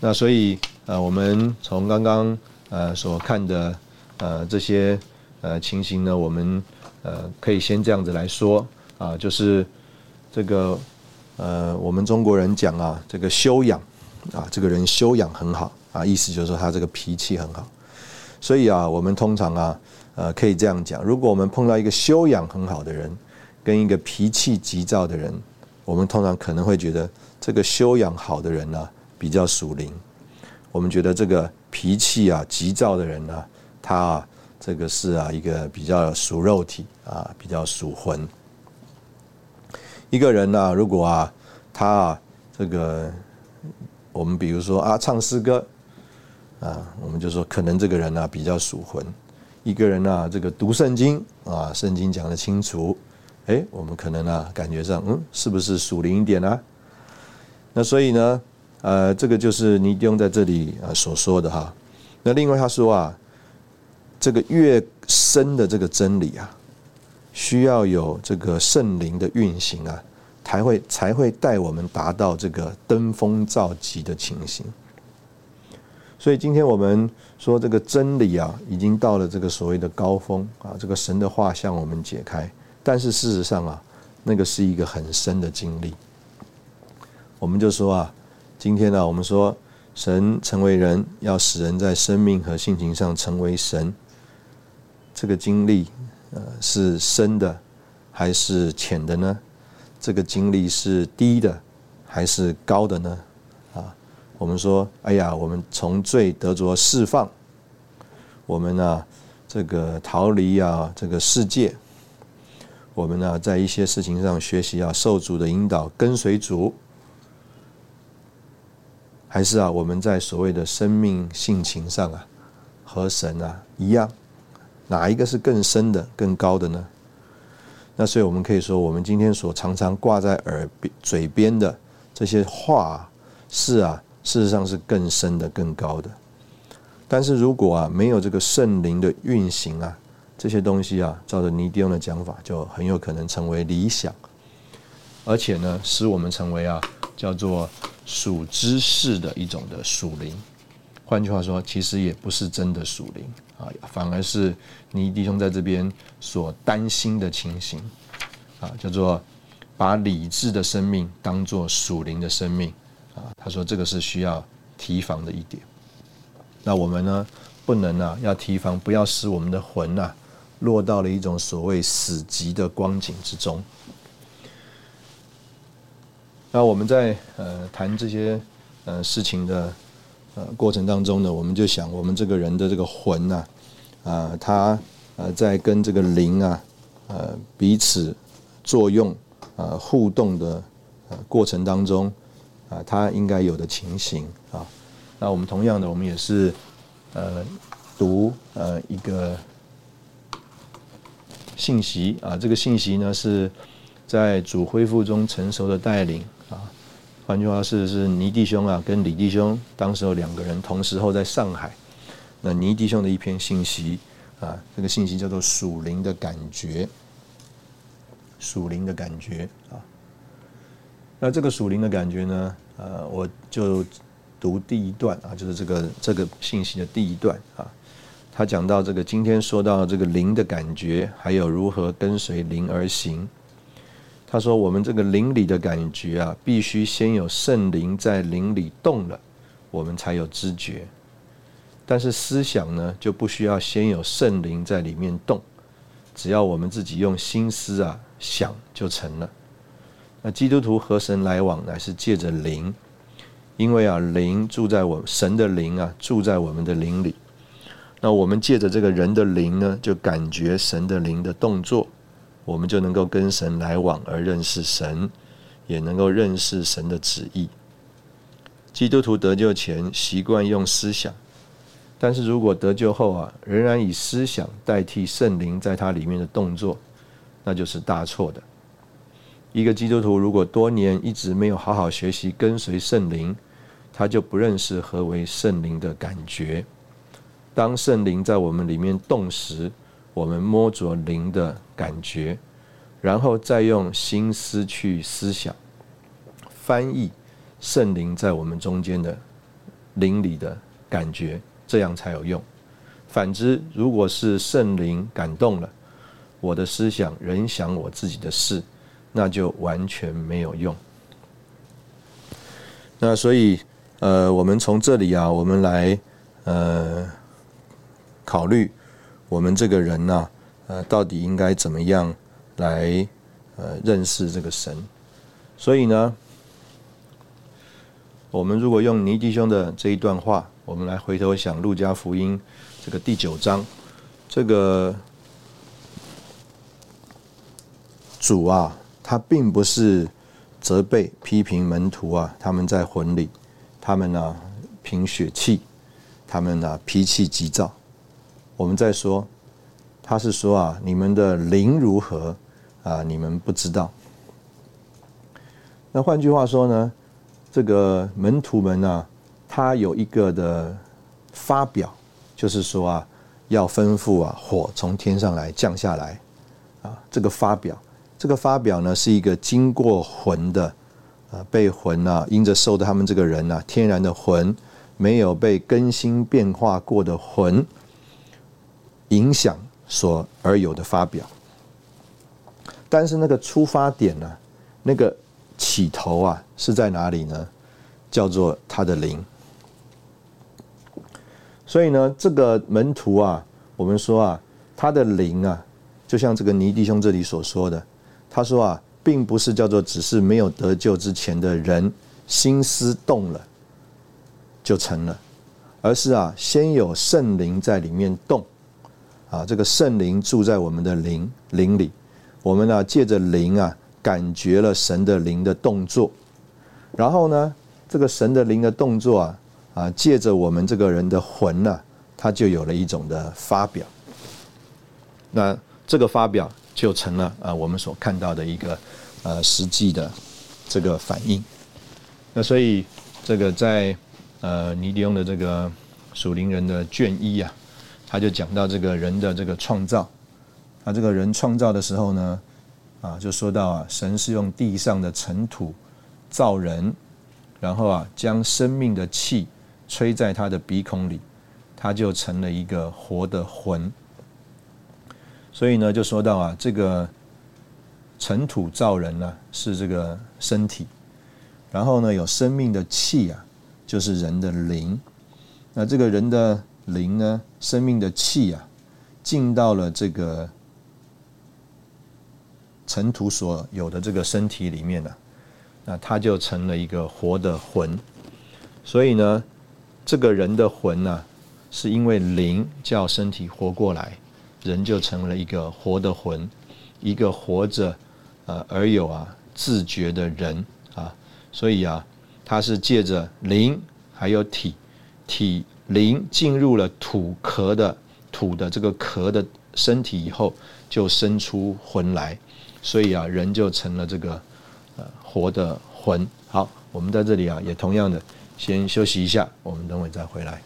[0.00, 2.38] 那所以呃，我们从刚刚
[2.70, 3.76] 呃所看的
[4.18, 4.98] 呃这些
[5.40, 6.62] 呃情形呢，我们
[7.02, 8.66] 呃可以先这样子来说
[8.98, 9.66] 啊，就是
[10.32, 10.78] 这个。
[11.40, 13.80] 呃，我们中国人讲啊，这个修养
[14.32, 17.64] 啊，这个人修养很好啊，意思就是说他这个脾气很好。
[18.40, 19.80] 所以啊，我们通常啊，
[20.16, 23.16] 呃，可以这样讲：如果我们碰到一个修养很好的人，
[23.62, 25.32] 跟一个脾气急躁的人，
[25.88, 27.08] 我们通常可能会觉得
[27.40, 28.86] 这个修养好的人呢
[29.18, 29.90] 比较属灵。
[30.70, 33.42] 我们觉得这个脾气啊急躁的人呢，
[33.80, 34.28] 他啊
[34.60, 38.28] 这个是啊一个比较属肉体啊，比较属魂。
[40.10, 41.32] 一个人呢，如果啊，
[41.72, 42.20] 他啊，
[42.58, 43.10] 这个
[44.12, 45.66] 我们比如说啊，唱诗歌
[46.60, 49.02] 啊，我们就说可能这个人呢比较属魂。
[49.64, 52.94] 一个人呢，这个读圣经啊，圣经讲的清楚，
[53.48, 56.60] 哎，我们可能呢感觉上，嗯，是不是属灵一点呢？
[57.74, 58.40] 那所以呢，
[58.80, 61.74] 呃，这个就是尼丁在这里啊所说的哈。
[62.22, 63.18] 那另外他说啊，
[64.18, 66.48] 这个越深的这个真理啊。
[67.30, 70.02] 需要有这个圣灵的运行啊，
[70.44, 74.66] 才会才会带我们达到这个登峰造极的情形。
[76.18, 77.08] 所以今天我们
[77.38, 82.50] 说这个真理啊，已经到了这个所谓的高峰啊，这个神的话向我们解开。
[82.88, 83.82] 但是事实上啊，
[84.24, 85.92] 那个是一个很深的经历。
[87.38, 88.14] 我们就说啊，
[88.58, 89.54] 今天呢，我们说
[89.94, 93.94] 神成为人，要使人在生命和性情上成为神，
[95.12, 95.86] 这个经历。
[96.30, 97.58] 呃，是深的
[98.10, 99.38] 还是浅的呢？
[100.00, 101.60] 这个经历是低的
[102.06, 103.18] 还是高的呢？
[103.74, 103.94] 啊，
[104.38, 107.28] 我们说，哎呀，我们从罪得着释放，
[108.46, 109.04] 我们呢，
[109.46, 111.76] 这个逃离啊，这个世界，
[112.98, 116.74] 我们呢，在一些事情上学习啊，受主的引导，跟随主，
[119.28, 122.26] 还是啊，我们在所谓的生命性情上啊，
[122.84, 124.10] 和神啊一样。
[124.88, 126.84] 哪一个是更深的、更高的呢？
[127.94, 131.78] 那所以我们可以说，我们今天所常常挂在耳边、嘴边的
[132.12, 133.08] 这些话，
[133.48, 136.10] 是啊，事实上是更深的、更高的。
[137.06, 139.96] 但是如果啊没有这个圣灵的运行啊，
[140.38, 144.14] 这些东西啊，照着尼迪翁的讲法，就很有可能成为理想，
[145.24, 146.80] 而且呢，使我们成为啊
[147.16, 147.68] 叫做
[148.06, 150.34] 属知识的一种的属灵。
[151.04, 153.24] 换句话说，其实也不是真的属灵。
[153.58, 154.54] 啊，反而是
[154.92, 157.82] 尼弟兄在这边所担心的情形，
[158.60, 159.20] 啊，叫做
[159.76, 162.72] 把理智的生命当做属灵的生命，
[163.16, 164.44] 啊，他说这个是需要
[164.76, 165.60] 提防的一点。
[166.62, 167.26] 那我们呢，
[167.66, 170.14] 不能啊，要提防，不要使我们的魂呐
[170.60, 173.62] 落到了一种所谓死寂的光景之中。
[176.50, 178.40] 那我们在呃谈这些
[178.84, 179.72] 呃事情的。
[180.34, 183.44] 呃，过程当中呢，我们就想，我们这个人的这个魂呐，
[184.04, 184.78] 啊，他
[185.16, 186.62] 呃在跟这个灵啊，
[187.08, 188.14] 呃彼此
[188.62, 189.12] 作用
[189.56, 190.62] 啊互动的
[191.08, 192.12] 呃过程当中
[192.68, 194.64] 啊，他应该有的情形啊。
[195.18, 196.54] 那我们同样的，我们也是
[197.14, 197.44] 呃
[197.98, 199.36] 读呃一个
[201.58, 203.50] 信息啊，这个信息呢是
[204.06, 206.62] 在主恢复中成熟的带领啊。
[207.26, 211.74] 换句话是是倪弟兄啊，跟李弟兄，当时候两个人同时候在上海。
[212.40, 213.98] 那倪弟兄的一篇信息
[214.38, 216.88] 啊，这个信息叫做属灵的感觉，
[218.38, 219.76] 属灵的感觉啊。
[221.18, 223.84] 那这个属灵的感觉呢，呃，我就
[224.38, 227.66] 读第一段啊，就是这个这个信息的第一段啊。
[228.38, 233.28] 他讲到这个今天说到这个灵的感觉，还有如何跟随灵而行。
[234.28, 239.18] 他说：“我们这个灵里的感觉啊，必须先有圣灵在灵里动了，
[239.72, 240.86] 我们才有知觉。
[241.84, 245.42] 但是思想呢，就不需要先有圣灵在里面动，
[246.14, 249.28] 只要我们自己用心思啊想就成了。
[250.22, 252.72] 那基督徒和神来往乃是借着灵，
[253.56, 257.16] 因为啊灵住在我神的灵啊住在我们的灵里。
[258.00, 261.86] 那我们借着这个人的灵呢，就感觉神的灵的动作。”
[262.44, 265.10] 我们就能够跟神来往，而认识神，
[265.66, 267.46] 也能够认识神的旨意。
[268.72, 271.12] 基督徒得救前习惯用思想，
[271.98, 276.78] 但是如果得救后啊，仍然以思想代替圣灵在他里面的动作，
[277.44, 278.42] 那就是大错的。
[279.52, 283.36] 一个基督徒如果多年一直没有好好学习跟随圣灵，
[283.92, 286.64] 他就不认识何为圣灵的感觉。
[287.58, 289.68] 当圣灵在我们里面动时，
[290.14, 292.38] 我们摸着灵的感觉，
[293.00, 295.52] 然后再用心思去思想、
[296.50, 297.10] 翻译
[297.58, 299.18] 圣灵在我们中间的
[299.94, 300.56] 灵里的
[300.88, 301.40] 感觉。
[301.66, 302.40] 这样才有用。
[303.08, 305.68] 反之，如果是圣灵感动了
[306.40, 308.62] 我的思想，仍想我自己的事，
[309.10, 310.72] 那就完全没有用。
[313.00, 313.58] 那所以，
[313.98, 315.98] 呃，我们从这里啊，我们来
[316.44, 317.04] 呃
[318.28, 318.70] 考虑
[319.30, 320.30] 我们这个人呢，
[320.66, 322.14] 呃，到底应该怎么样
[322.56, 323.08] 来
[323.56, 324.76] 呃认识这个神？
[325.56, 326.14] 所以呢，
[328.30, 330.46] 我们如果用尼弟兄的这一段话。
[330.68, 332.38] 我们来回头想《路加福音》
[332.84, 333.64] 这个第九章，
[334.28, 334.94] 这个
[338.20, 340.06] 主啊，他并不是
[340.60, 343.30] 责备、批评门徒啊，他们在魂里，
[343.80, 344.36] 他们呢
[344.82, 345.62] 凭血气，
[346.26, 347.72] 他们呢脾气急躁。
[348.58, 349.24] 我们在说，
[350.02, 352.34] 他是说啊，你们的灵如何
[352.82, 353.04] 啊？
[353.04, 353.88] 你们不知道。
[355.92, 356.92] 那换句话说呢，
[357.52, 359.06] 这个门徒们呢？
[359.48, 360.76] 他有一个的
[361.32, 361.94] 发表，
[362.34, 363.06] 就是说啊，
[363.46, 366.20] 要吩咐啊，火从天上来降下来，
[366.82, 367.80] 啊，这个发表，
[368.18, 370.66] 这个发表呢，是一个经过魂的，
[371.30, 374.54] 啊，被魂啊，因着受的他们这个人呢，天然的魂，
[374.96, 377.64] 没有被更新变化过的魂
[379.08, 381.24] 影响所而有的发表。
[382.88, 384.36] 但是那个出发点呢，
[384.82, 385.14] 那个
[385.56, 387.48] 起头啊，是在哪里呢？
[388.10, 389.22] 叫做他的灵。
[391.66, 393.44] 所以呢，这个门徒啊，
[393.76, 394.40] 我们说啊，
[394.74, 395.62] 他的灵啊，
[396.06, 397.82] 就像这个尼弟兄这里所说的，
[398.30, 401.92] 他说啊，并不是叫做只是没有得救之前的人
[402.26, 403.40] 心思动了
[404.64, 405.20] 就成了，
[405.82, 408.42] 而是啊，先有圣灵在里面动，
[409.30, 411.90] 啊，这个圣灵住在我们的灵灵里，
[412.42, 416.10] 我们呢借着灵啊，感觉了神的灵的动作，
[416.96, 417.54] 然后呢，
[417.88, 419.38] 这个神的灵的动作啊。
[419.74, 421.80] 啊，借着我们这个人的魂呢，
[422.16, 423.86] 他就有了一种的发表。
[425.30, 428.76] 那这个发表就成了啊，我们所看到的一个
[429.22, 430.10] 呃实际的
[430.68, 431.44] 这个反应。
[432.34, 432.84] 那所以
[433.22, 433.96] 这个在
[434.40, 435.70] 呃尼迪翁的这个
[436.12, 437.52] 属灵人的卷一啊，
[438.08, 440.08] 他就讲到这个人的这个创造。
[440.84, 442.40] 他这个人创造的时候呢，
[443.02, 445.74] 啊，就说到啊，神是用地上的尘土
[446.28, 446.92] 造人，
[447.60, 449.46] 然后啊，将生命的气。
[449.90, 451.18] 吹在他的鼻孔里，
[451.74, 453.90] 他就成了一个活的魂。
[455.50, 457.08] 所以呢，就说到啊，这个
[458.18, 460.86] 尘土造人呢，是这个身体，
[461.72, 463.42] 然后呢，有生命的气啊，
[463.86, 465.00] 就是人的灵。
[465.72, 468.68] 那这个人的灵呢，生命的气啊，
[469.22, 470.48] 进到了这个
[472.86, 475.10] 尘土所有的这个身体里面呢，
[475.84, 477.98] 那他就成了一个活的魂。
[478.84, 479.42] 所以呢。
[480.10, 481.22] 这个人的魂呢，
[481.70, 484.16] 是因为灵叫身体活过来，
[484.62, 486.48] 人就成了一个活的魂，
[487.00, 487.94] 一个活着，
[488.46, 491.14] 呃而有啊自觉的人啊，
[491.52, 492.02] 所以啊，
[492.42, 493.78] 他是借着灵
[494.14, 494.74] 还有体，
[495.26, 497.94] 体灵进入了土壳的
[498.32, 500.54] 土的这个壳的身体以后，
[500.88, 502.38] 就生出魂来，
[502.80, 504.40] 所以啊，人就成了这个
[504.96, 506.26] 呃活的魂。
[506.48, 508.20] 好，我们在这里啊，也同样的。
[508.56, 510.60] 先休息一下，我们等会再回来。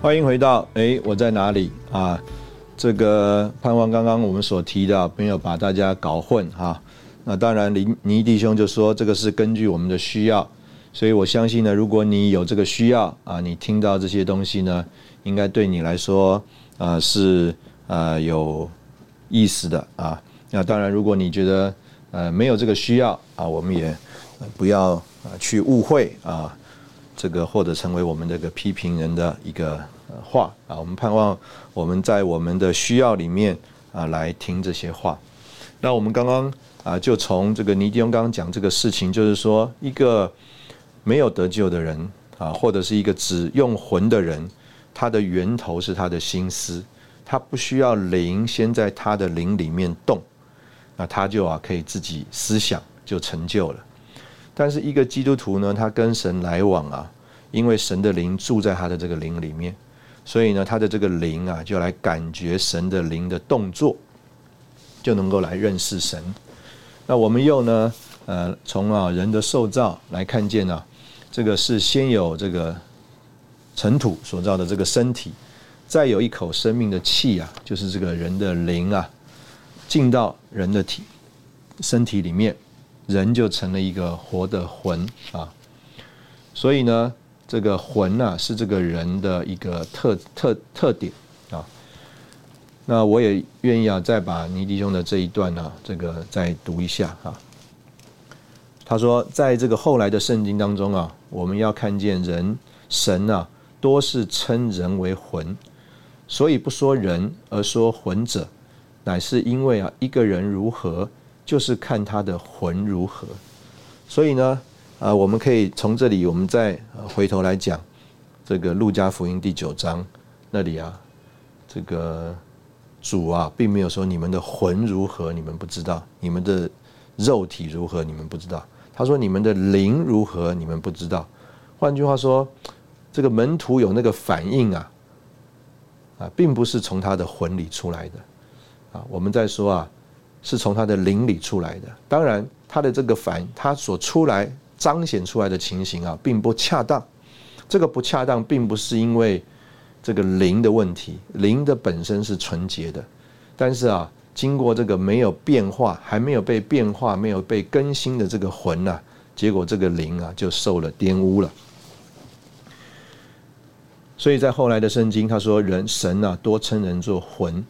[0.00, 2.22] 欢迎回到哎，我在哪里啊？
[2.76, 6.80] 这个盼望刚刚我们所提到没有把大家搞混哈。
[7.24, 10.48] 那当然，林尼弟兄就说这个是根据我们的需要。
[10.92, 14.86] 所以我相信呢，如果你有这个需要啊，你听到这些东西呢，
[15.24, 16.40] 应该对你来说
[16.78, 17.52] 啊是
[17.88, 18.70] 啊有
[19.28, 20.22] 意思的啊。
[20.52, 21.74] 那当然，如果你觉得
[22.12, 23.92] 呃没有这个需要啊，我们也
[24.56, 24.92] 不要
[25.24, 26.56] 啊去误会啊
[27.18, 29.78] 这个或者成为我们这个批评人的一个
[30.24, 30.78] 话啊。
[30.78, 31.38] 我们盼望
[31.74, 33.54] 我们在我们的需要里面
[33.92, 35.18] 啊来听这些话。
[35.80, 36.50] 那我们刚刚
[36.84, 40.32] 啊就从这个尼迪翁刚刚讲这个事情，就是说一个。
[41.04, 41.96] 没有得救的人
[42.36, 44.46] 啊，或者是一个只用魂的人，
[44.92, 46.84] 他的源头是他的心思，
[47.24, 50.20] 他不需要灵先在他的灵里面动，
[50.96, 53.84] 那他就啊可以自己思想就成就了。
[54.58, 57.08] 但是一个基督徒呢，他跟神来往啊，
[57.52, 59.72] 因为神的灵住在他的这个灵里面，
[60.24, 63.96] 所以呢，他的这个灵啊就来感觉神的灵的动作，
[65.00, 66.20] 就能够来认识神。
[67.06, 67.94] 那我们又呢，
[68.26, 70.82] 呃，从啊人的受造来看见呢，
[71.30, 72.76] 这个是先有这个。
[73.78, 75.30] 尘土所造的这个身体，
[75.86, 79.08] 再有一口生命的气啊，就是这个人的灵啊，
[79.86, 81.04] 进到人的体
[81.80, 82.56] 身体里面，
[83.08, 85.52] 人就成了一个活的魂啊。
[86.54, 87.12] 所以呢，
[87.48, 91.10] 这个魂呢，是这个人的一个特特特点
[91.50, 91.66] 啊。
[92.86, 97.36] 那我也愿意啊，再把尼迪兄的这一段呢，这个再读一下啊。
[98.84, 102.56] 他说，在这个后来的圣经当中啊，我们要看见人
[102.88, 103.48] 神啊。
[103.80, 105.56] 多是称人为魂，
[106.26, 108.48] 所以不说人而说魂者，
[109.04, 111.08] 乃是因为啊，一个人如何，
[111.48, 113.26] 就是看他的魂如何。
[114.06, 114.60] 所以呢，
[115.00, 116.78] 啊，我们可以从这里，我们再
[117.14, 117.80] 回头来讲
[118.44, 120.04] 这个路加福音第九章
[120.50, 121.00] 那里啊，
[121.66, 122.36] 这个
[123.00, 126.68] 主啊，并没有说你们的魂如何，你们不知道；你们的
[127.16, 128.62] 肉体如何，你们不知道。
[128.92, 131.26] 他说你们的灵如何，你们不知道。
[131.78, 132.46] 换句话说。
[133.10, 134.90] 这个门徒有那个反应啊，
[136.18, 138.18] 啊，并不是从他的魂里出来的，
[138.92, 139.90] 啊，我们在说啊，
[140.48, 141.88] 是从他的灵里出来的。
[142.08, 147.04] 当然，他的这个反，他所出来彰显出来的情形啊，并不恰当。
[147.68, 149.44] 这个不恰当，并不是因为
[150.02, 153.04] 这个灵的问题，灵的本身是纯洁的，
[153.58, 158.98] 但是啊，经过这个没有变化，还没有被变化、没有被更新的这个魂呐，
[159.36, 161.52] 结果这个灵啊，就受了玷污了。
[164.16, 167.62] 所以在后来的圣经，他说人神啊，多称人做魂，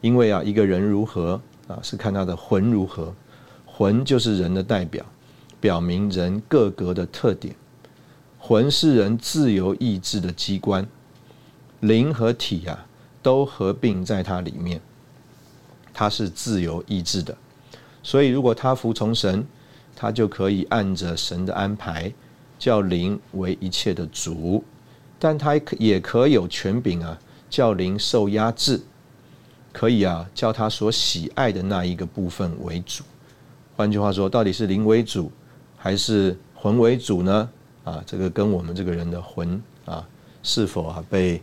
[0.00, 3.14] 因为啊，一个人如何啊，是看他的魂如何。
[3.64, 5.04] 魂就是人的代表，
[5.60, 7.54] 表明人各格的特点。
[8.38, 10.86] 魂是人自由意志的机关，
[11.80, 12.86] 灵和体啊，
[13.22, 14.80] 都合并在它里面。
[15.92, 17.36] 它是自由意志的，
[18.02, 19.46] 所以如果他服从神，
[19.94, 22.10] 他就可以按着神的安排，
[22.58, 24.64] 叫灵为一切的主。
[25.18, 27.18] 但他也可有权柄啊，
[27.50, 28.80] 叫灵受压制，
[29.72, 33.02] 可以啊，叫他所喜爱的那一个部分为主。
[33.76, 35.30] 换句话说，到底是灵为主，
[35.76, 37.48] 还是魂为主呢？
[37.84, 40.06] 啊，这个跟我们这个人的魂啊，
[40.42, 41.40] 是否啊被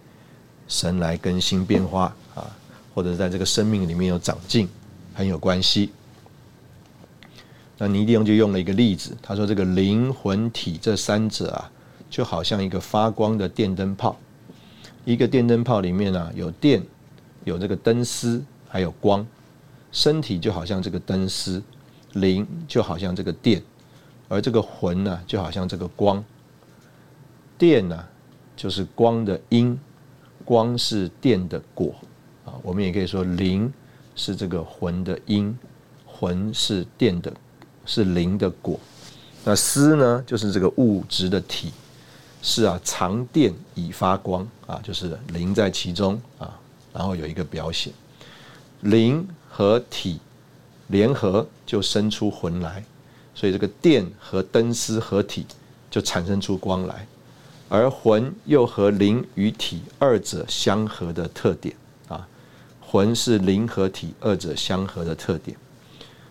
[0.67, 2.45] 神来更新变化啊，
[2.93, 4.67] 或者在这个生命里面有长进，
[5.13, 5.91] 很有关系。
[7.78, 11.71] 那尼迪翁就用了一个例子，他说这个灵魂体这三者啊。
[12.09, 14.17] 就好像一个发光的电灯泡，
[15.03, 16.82] 一个电灯泡里面呢有电，
[17.48, 19.26] 有这个灯丝，还有光。
[19.91, 21.64] 身体就好像这个灯丝，
[22.14, 23.64] 灵就好像这个电，
[24.28, 26.24] 而这个魂呢就好像这个光。
[27.58, 28.06] 电呢
[28.56, 29.80] 就是光的因，
[30.43, 31.95] 光是电的果
[32.45, 32.54] 啊。
[32.62, 33.72] 我们也可以说灵
[34.14, 35.58] 是这个魂的因，
[36.06, 37.32] 魂是电的，
[37.86, 38.78] 是灵的果。
[39.45, 41.72] 那丝呢就是这个物质的体。
[42.39, 46.58] 是啊，藏电以发光啊，就是灵在其中啊，
[46.94, 47.94] 然后有一个表显，
[48.82, 50.20] 灵和体
[50.88, 52.84] 联合就生出魂来，
[53.36, 55.46] 所以这个电和灯丝合体
[55.90, 57.08] 就产生出光来，
[57.70, 61.76] 而魂又和灵与体二者相合的特点。
[62.08, 62.28] 啊，
[62.82, 65.56] 魂是灵和体二者相合的特点，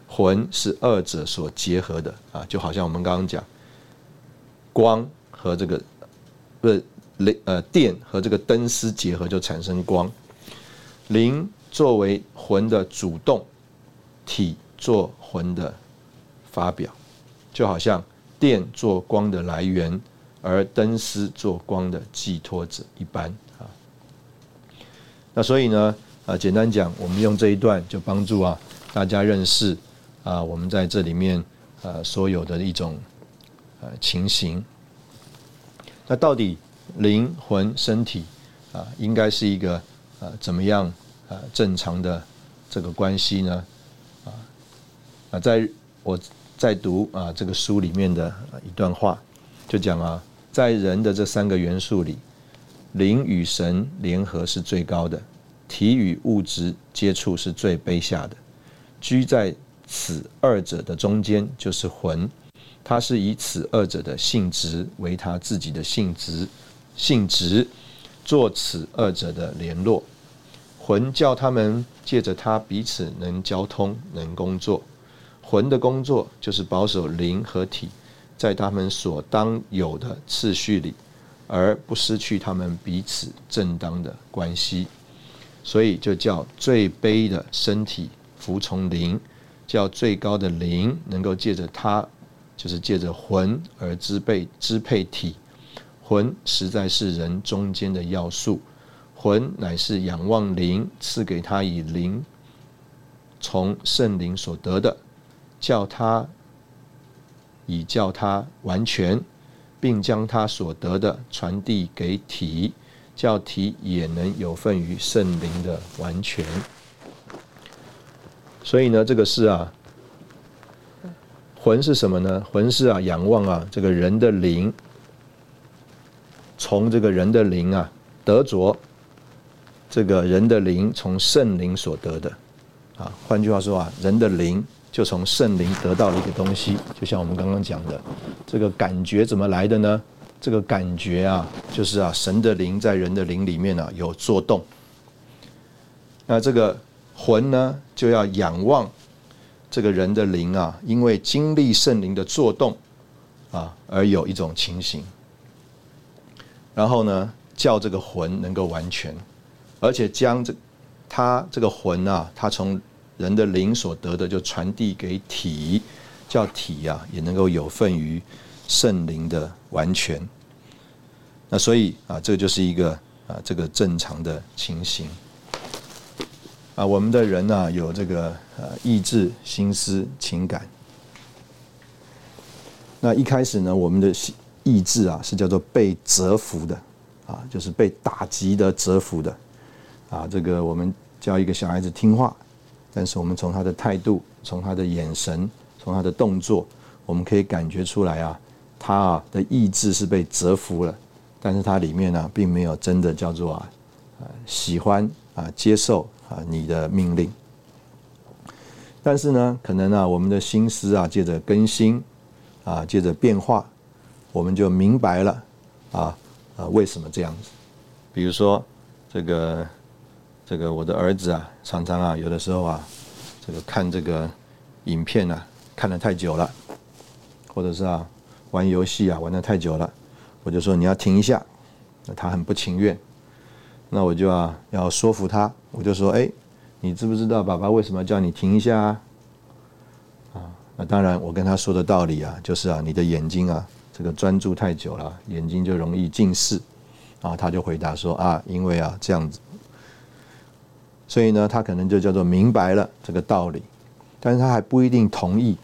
[0.08, 2.14] 魂是二者所结合的。
[2.32, 3.44] 啊，就好像我们刚刚讲
[4.72, 5.80] 光和这个。
[6.58, 6.82] 不，是
[7.18, 10.10] 雷呃电和这个灯丝结合就产生光，
[11.08, 13.44] 灵作为魂的主动，
[14.24, 15.72] 体做魂的
[16.50, 16.92] 发表，
[17.52, 18.02] 就好像
[18.40, 20.00] 电做光的来源，
[20.42, 23.28] 而灯丝做光的寄托者一般
[23.58, 23.68] 啊。
[25.34, 25.94] 那所以呢，
[26.24, 28.58] 啊简单讲，我们用这一段就帮助啊
[28.92, 29.76] 大家认识
[30.24, 31.44] 啊我们在这里面
[31.82, 32.98] 呃所有的一种
[33.80, 34.64] 呃情形。
[36.08, 36.56] 那到底
[36.96, 38.24] 灵魂身体
[38.72, 39.80] 啊，应该是一个
[40.20, 40.92] 呃怎么样
[41.28, 42.22] 啊正常的
[42.70, 43.64] 这个关系呢？
[44.24, 44.32] 啊
[45.30, 45.68] 啊，在
[46.02, 46.18] 我
[46.56, 48.34] 在读啊这个书里面的
[48.66, 49.20] 一段话，
[49.68, 52.16] 就讲啊，在人的这三个元素里，
[52.92, 55.20] 灵与神联合是最高的，
[55.68, 58.36] 体与物质接触是最卑下的，
[59.00, 59.54] 居在
[59.86, 62.28] 此二者的中间就是魂。
[62.82, 66.46] 它是以此二者的性质为它自己的性质，
[66.96, 67.66] 性质
[68.26, 70.02] 做此二者的联络。
[70.78, 74.82] 魂叫他们借着他彼此能交通、能工作。
[75.40, 77.88] 魂的工作就是保守灵和体
[78.36, 80.92] 在他们所当有的次序里，
[81.46, 84.86] 而不失去他们彼此正当的关系。
[85.62, 89.18] 所以就叫最卑的身体服从灵，
[89.66, 92.06] 叫最高的灵能够借着他，
[92.56, 95.34] 就是借着魂而支配支配体。
[96.08, 98.60] 魂实在是人中间的要素。
[99.16, 102.24] 魂乃是仰望灵赐给他以灵
[103.40, 104.96] 从圣灵所得的，
[105.58, 106.24] 叫他
[107.64, 109.20] 以叫他完全，
[109.80, 112.72] 并将他所得的传递给体，
[113.16, 116.44] 叫体也能有份于圣灵的完全。
[118.62, 119.72] 所以呢，这个是啊，
[121.58, 122.44] 魂是什么呢？
[122.52, 124.72] 魂是啊，仰望啊，这个人的灵，
[126.58, 127.90] 从这个人的灵啊
[128.24, 128.76] 得着。
[129.88, 132.28] 这个人的灵从圣灵所得的，
[132.98, 137.98] 啊，换句话说啊，人的灵就从圣灵得到了一个东西，就像我们刚刚讲的，
[138.44, 140.02] 这个感觉怎么来的呢？
[140.40, 144.62] 这个感觉啊，就是啊，神的灵在人的灵里面呢有作动。
[146.26, 146.76] 那这个
[147.14, 148.90] 魂呢，就要仰望
[149.70, 152.76] 这个人的灵啊，因为经历圣灵的作动
[153.52, 155.02] 啊，而有一种情形，
[156.76, 159.16] 然后呢，叫这个魂能够完全。
[159.80, 160.54] 而且将这
[161.08, 162.78] 他这个魂啊，他从
[163.16, 165.80] 人的灵所得的，就传递给体，
[166.28, 168.20] 叫体啊，也能够有份于
[168.68, 170.20] 圣灵的完全。
[171.48, 172.90] 那所以啊，这就是一个
[173.26, 175.08] 啊，这个正常的情形。
[176.74, 180.68] 啊，我们的人呢，有这个呃意志、心思、情感。
[183.00, 184.34] 那一开始呢，我们的心
[184.66, 186.74] 意志啊，是叫做被折服的
[187.28, 189.36] 啊，就是被打击的、折服的。
[190.10, 192.34] 啊，这个我们教一个小孩子听话，
[192.92, 195.48] 但是我们从他的态度、从他的眼神、
[195.78, 196.66] 从他的动作，
[197.04, 198.36] 我们可以感觉出来啊，
[198.76, 200.92] 他啊的意志是被折服了，
[201.40, 203.70] 但是他里面呢，并没有真的叫做啊，
[204.46, 207.32] 喜欢啊，接受啊你的命令。
[209.02, 212.02] 但是呢，可能啊，我们的心思啊，借着更新
[212.64, 213.64] 啊，借着变化，
[214.36, 215.42] 我们就明白了
[215.92, 216.18] 啊，
[216.58, 217.48] 啊，为什么这样子？
[218.12, 218.62] 比如说
[219.10, 219.66] 这个。
[220.48, 222.80] 这个我的儿子啊，常常啊，有的时候啊，
[223.44, 224.30] 这个看这个
[224.84, 226.48] 影片啊，看的太久了，
[227.52, 228.06] 或者是啊，
[228.52, 229.92] 玩游戏啊，玩的太久了，
[230.44, 231.44] 我就说你要停一下，
[232.06, 232.96] 那他很不情愿，
[233.90, 236.30] 那我就啊要说服他，我就说，哎，
[236.80, 239.00] 你知不知道爸爸为什么叫你停一下啊？
[240.34, 240.40] 啊，
[240.76, 243.66] 那当然我跟他说的道理啊，就是啊，你的眼睛啊，
[243.96, 246.60] 这个专注太久了，眼睛就容易近视，
[247.22, 249.40] 啊，他就回答说啊，因为啊这样子。
[251.08, 253.62] 所以呢，他可能就叫做明白了这个道理，
[254.20, 255.56] 但是他还不一定同意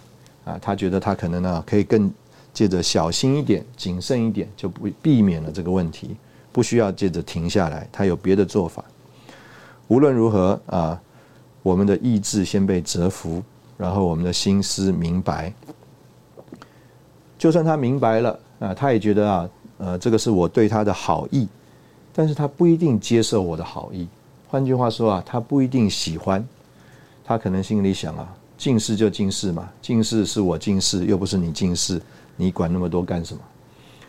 [0.47, 0.59] 啊。
[0.63, 2.11] 他觉得他可能呢，可以更
[2.55, 6.17] 借着小心一点、谨慎一点，就不避免了这个问题，
[6.53, 7.87] 不需要借着停下来。
[7.93, 8.83] 他有别的做法。
[9.89, 10.99] 无论如何啊，
[11.63, 13.43] 我们的意志先被折服，
[13.77, 15.53] 然后我们的心思明白。
[17.43, 21.49] 就算他明白了啊，他也觉得啊，呃，这个是我对他的好意，
[22.15, 24.07] 但是他不一定接受我的好意。
[24.47, 26.47] 换句话说啊，他不一定喜欢，
[27.25, 32.01] 他可能心里想啊，近视就近视嘛，近视是我近视，又不是你近视，
[32.37, 33.41] 你管那么多干什么？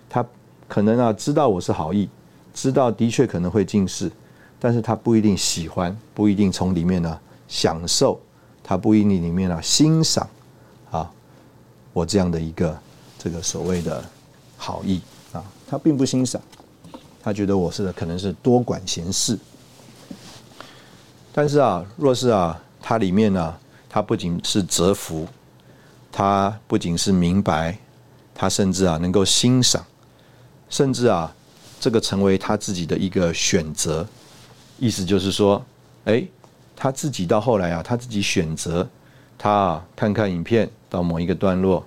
[0.07, 0.23] 他
[0.67, 2.07] 可能啊知道我是好意，
[2.53, 4.11] 知道的确可能会近视，
[4.59, 8.19] 但是他不一定喜欢，不一定从里面呢享受，
[8.63, 10.29] 他不一定里面呢欣赏
[10.91, 11.11] 啊，
[11.93, 12.77] 我这样的一个
[13.23, 14.03] 这个所谓的
[14.57, 14.99] 好意
[15.31, 16.41] 啊，他并不欣赏，
[17.23, 19.39] 他觉得我是可能是多管闲事。
[21.31, 23.55] 但是啊，若是啊，它里面呢，
[23.89, 25.25] 它不仅是折服，
[26.11, 27.77] 他不仅是明白，
[28.35, 29.81] 他甚至啊能够欣赏，
[30.69, 31.33] 甚至啊，
[31.79, 34.05] 这个成为他自己的一个选择。
[34.79, 35.63] 意思就是说，
[36.03, 36.21] 哎，
[36.75, 38.85] 他自己到后来啊，他自己选择，
[39.37, 41.83] 他啊看看影片到某一个段落，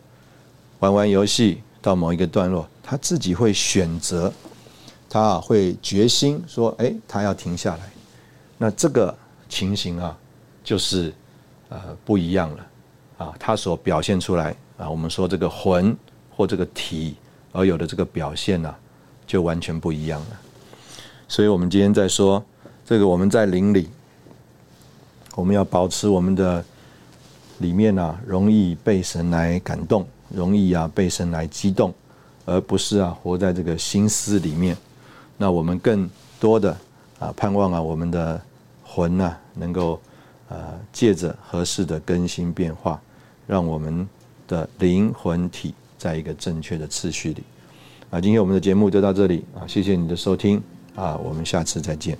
[0.81, 4.33] 玩玩游戏到某一个段落，他自己会选择，
[5.09, 7.91] 他会决心说，哎，他要停下来。
[8.59, 9.15] 那这个。
[9.49, 10.19] 情形啊，
[10.65, 11.15] 就是
[11.69, 12.67] 呃不一样了
[13.17, 15.97] 啊，他所表现出来啊，我们说这个魂
[16.37, 17.15] 或这个体
[17.53, 18.75] 而有的这个表现呢，
[19.25, 20.41] 就完全不一样了。
[21.29, 22.45] 所以，我们今天在说
[22.85, 23.89] 这个，我们在灵里，
[25.37, 26.65] 我们要保持我们的
[27.59, 31.93] 里面啊，容易被神来感动，容易啊被神来激动，
[32.45, 34.77] 而不是啊活在这个心思里面。
[35.37, 36.09] 那我们更
[36.41, 36.77] 多的
[37.19, 38.41] 啊，盼望啊，我们的
[38.83, 40.01] 魂呢，能够
[40.49, 43.01] 呃借着合适的更新变化，
[43.47, 44.09] 让我们
[44.49, 47.43] 的灵魂体在一个正确的次序里。
[48.11, 50.63] 啊，今天我们的节目就到这里啊，谢谢你的收听
[50.95, 52.17] 啊，我们下次再见。